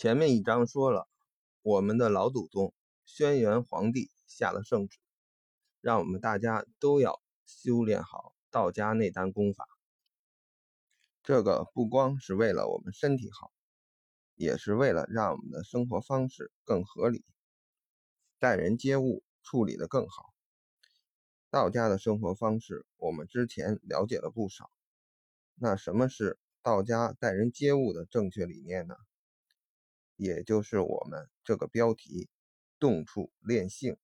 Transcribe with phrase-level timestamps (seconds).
[0.00, 1.06] 前面一章说了，
[1.60, 2.72] 我们的老祖宗
[3.04, 4.98] 轩辕皇帝下了圣旨，
[5.82, 9.68] 让我们大家都要修炼好道家内丹功法。
[11.22, 13.52] 这个不光是为了我们身体好，
[14.36, 17.22] 也是为了让我们的生活方式更合理，
[18.38, 20.32] 待人接物处理的更好。
[21.50, 24.70] 道家的生活方式，我们之前了解了不少。
[25.56, 28.96] 那什么是道家待人接物的正确理念呢？
[30.20, 32.28] 也就是我们这个标题
[32.78, 33.96] “动处练性”。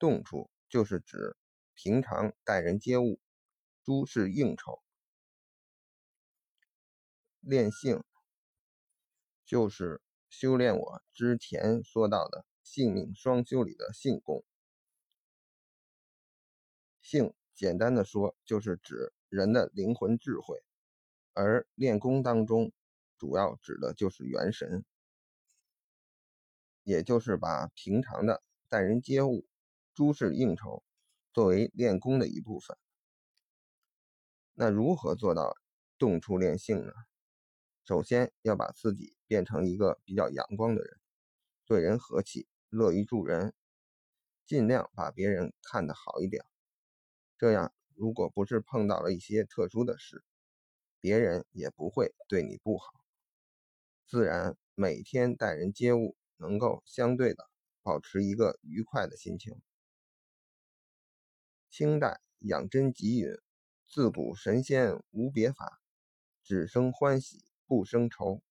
[0.00, 1.36] 动处就是指
[1.74, 3.20] 平常待人接物、
[3.84, 4.82] 诸事应酬；
[7.38, 8.02] 练性
[9.44, 14.44] 就是修炼我之前说到的性命双修里的性功。
[17.00, 20.64] 性简单的说，就是指人的灵魂智慧，
[21.32, 22.72] 而练功当中
[23.20, 24.82] 主要指的就是元神，
[26.84, 29.46] 也就是把平常的待人接物、
[29.94, 30.82] 诸事应酬
[31.30, 32.74] 作为练功的一部分。
[34.54, 35.54] 那如何做到
[35.98, 36.94] 动处练性呢？
[37.84, 40.98] 首先要把自己变成一个比较阳光的人，
[41.66, 43.52] 对人和气，乐于助人，
[44.46, 46.42] 尽量把别人看得好一点。
[47.36, 50.24] 这样，如果不是碰到了一些特殊的事，
[51.00, 52.99] 别人也不会对你不好。
[54.10, 57.48] 自然，每天待人接物，能够相对的
[57.80, 59.62] 保持一个愉快的心情。
[61.70, 63.32] 清代养真集云
[63.86, 65.80] ：“自古神仙无别法，
[66.42, 68.42] 只生欢喜不生愁。”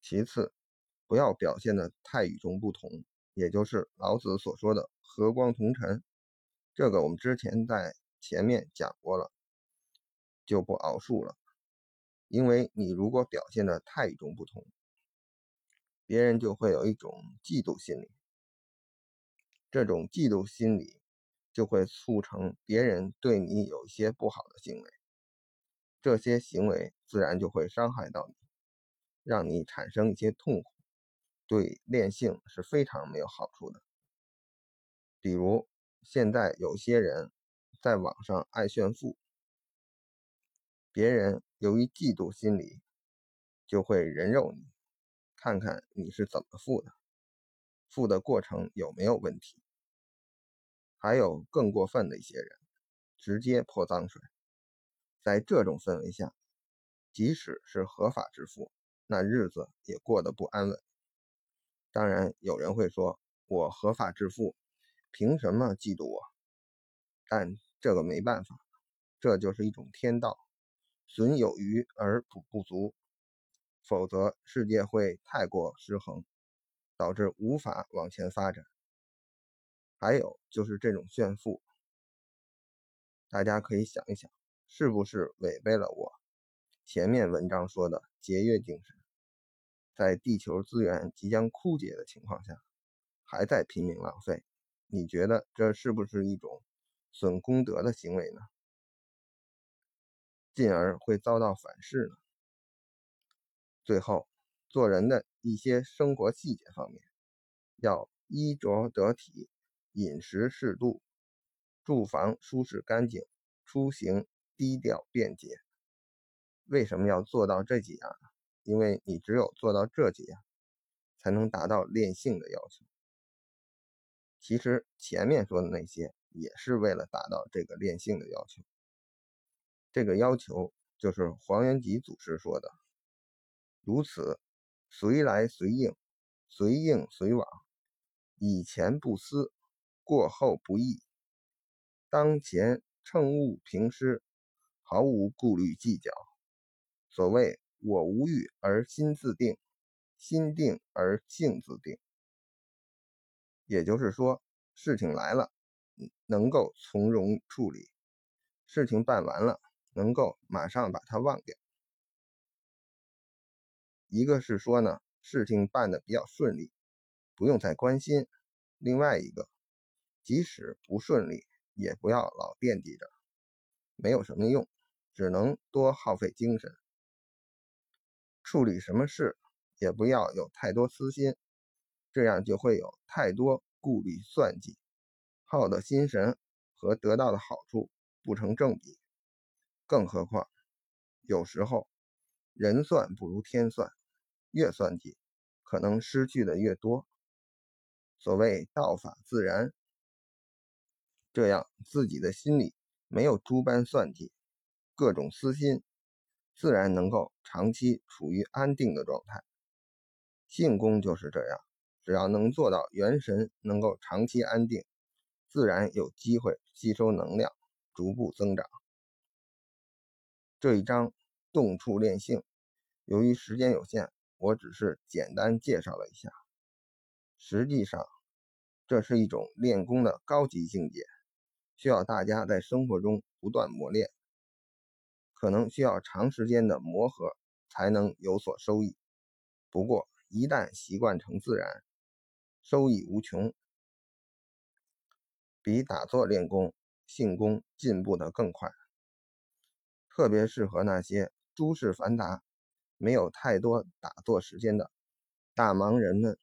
[0.00, 0.54] 其次，
[1.08, 2.88] 不要表现的太与众不同，
[3.32, 6.04] 也就是老子所说的“和光同尘”。
[6.72, 9.32] 这个我们之前在前面讲过了，
[10.46, 11.36] 就不熬述了。
[12.28, 14.66] 因为你如果表现的太与众不同，
[16.06, 18.10] 别人就会有一种嫉妒心理，
[19.70, 21.00] 这种嫉妒心理
[21.52, 24.90] 就会促成别人对你有一些不好的行为，
[26.02, 28.34] 这些行为自然就会伤害到你，
[29.22, 30.72] 让你产生一些痛苦，
[31.46, 33.82] 对练性是非常没有好处的。
[35.20, 35.68] 比如。
[36.06, 37.32] 现在有些人
[37.80, 39.16] 在网上爱炫富，
[40.92, 42.82] 别人由于嫉妒心理，
[43.66, 44.66] 就会人肉你，
[45.34, 46.92] 看看你是怎么富的，
[47.88, 49.56] 富的过程有没有问题。
[50.98, 52.50] 还有更过分的一些人，
[53.16, 54.20] 直接泼脏水。
[55.22, 56.34] 在这种氛围下，
[57.14, 58.70] 即使是合法致富，
[59.06, 60.78] 那日子也过得不安稳。
[61.92, 64.54] 当然，有人会说，我合法致富。
[65.12, 66.20] 凭什么嫉妒我？
[67.26, 68.60] 但这个没办法，
[69.18, 70.43] 这就是一种天道，
[71.06, 72.94] 损有余而补不足，
[73.82, 76.24] 否则世界会太过失衡，
[76.96, 78.64] 导致无法往前发展。
[79.98, 81.62] 还有就是这种炫富，
[83.28, 84.30] 大家可以想一想，
[84.66, 86.12] 是不是违背了我
[86.84, 88.96] 前面文章说的节约精神？
[89.94, 92.62] 在地球资源即将枯竭的情况下，
[93.24, 94.42] 还在拼命浪费。
[94.86, 96.62] 你觉得这是不是一种
[97.12, 98.40] 损功德的行为呢？
[100.54, 102.16] 进而会遭到反噬呢？
[103.82, 104.28] 最后，
[104.68, 107.02] 做人的一些生活细节方面，
[107.76, 109.50] 要衣着得体，
[109.92, 111.02] 饮食适度，
[111.84, 113.22] 住房舒适干净，
[113.64, 114.26] 出行
[114.56, 115.58] 低调便捷。
[116.66, 118.28] 为什么要做到这几样呢？
[118.62, 120.42] 因为你只有做到这几样，
[121.18, 122.86] 才能达到练性的要求。
[124.40, 128.62] 其实前面说的那些也是为了达到这个练性的要求。
[129.94, 132.68] 这个要求就是黄元吉祖师说的
[133.86, 134.40] ：“如此，
[134.90, 135.94] 随来随应，
[136.48, 137.46] 随应随往，
[138.34, 139.52] 以前不思，
[140.02, 141.00] 过后不议。
[142.10, 144.20] 当前乘物平施，
[144.82, 146.10] 毫无顾虑计较。
[147.08, 149.56] 所谓我无欲而心自定，
[150.18, 151.96] 心定而性自定。”
[153.66, 154.42] 也就是说，
[154.74, 155.52] 事情来了，
[156.26, 157.92] 能够从容处理；
[158.66, 159.60] 事情办完了，
[159.94, 161.56] 能够马上把它忘掉。
[164.08, 166.70] 一个是说呢，事情办得比较顺利，
[167.34, 168.24] 不用再关心；
[168.78, 169.48] 另外一个，
[170.22, 173.10] 即使不顺利，也不要老惦记着，
[173.96, 174.68] 没有什么用，
[175.14, 176.72] 只能多耗费精神。
[178.42, 179.36] 处理什么事，
[179.78, 181.34] 也不要有太多私心。
[182.12, 184.78] 这样就会有太多顾虑算计，
[185.46, 186.38] 耗的心神
[186.76, 187.90] 和得到的好处
[188.22, 188.96] 不成正比。
[189.86, 190.48] 更何况，
[191.22, 191.88] 有时候
[192.54, 193.90] 人算不如天算，
[194.50, 195.16] 越算计，
[195.62, 197.06] 可能失去的越多。
[198.18, 199.72] 所谓道法自然，
[201.32, 202.74] 这样自己的心里
[203.08, 204.32] 没有诸般算计，
[204.94, 205.82] 各种私心，
[206.54, 209.42] 自然能够长期处于安定的状态。
[210.48, 211.58] 性功就是这样，
[212.04, 214.82] 只要能做到元神能够长期安定，
[215.48, 217.52] 自然有机会吸收能量，
[217.92, 218.64] 逐步增长。
[220.64, 221.12] 这一章
[221.52, 222.42] 动处练性，
[223.04, 226.32] 由于时间有限，我只是简单介绍了一下。
[227.36, 228.02] 实际上，
[228.86, 231.04] 这是一种练功的高级境界，
[231.76, 234.10] 需要大家在生活中不断磨练，
[235.34, 237.36] 可能需要长时间的磨合
[237.68, 238.96] 才能有所收益。
[239.68, 241.84] 不过，一旦习惯成自然，
[242.62, 243.52] 收益无穷，
[245.60, 246.72] 比打坐练功、
[247.04, 248.72] 性功进步的更快。
[250.14, 252.42] 特别适合那些诸事繁杂、
[252.98, 254.90] 没有太多打坐时间的
[255.54, 256.38] 大忙人们。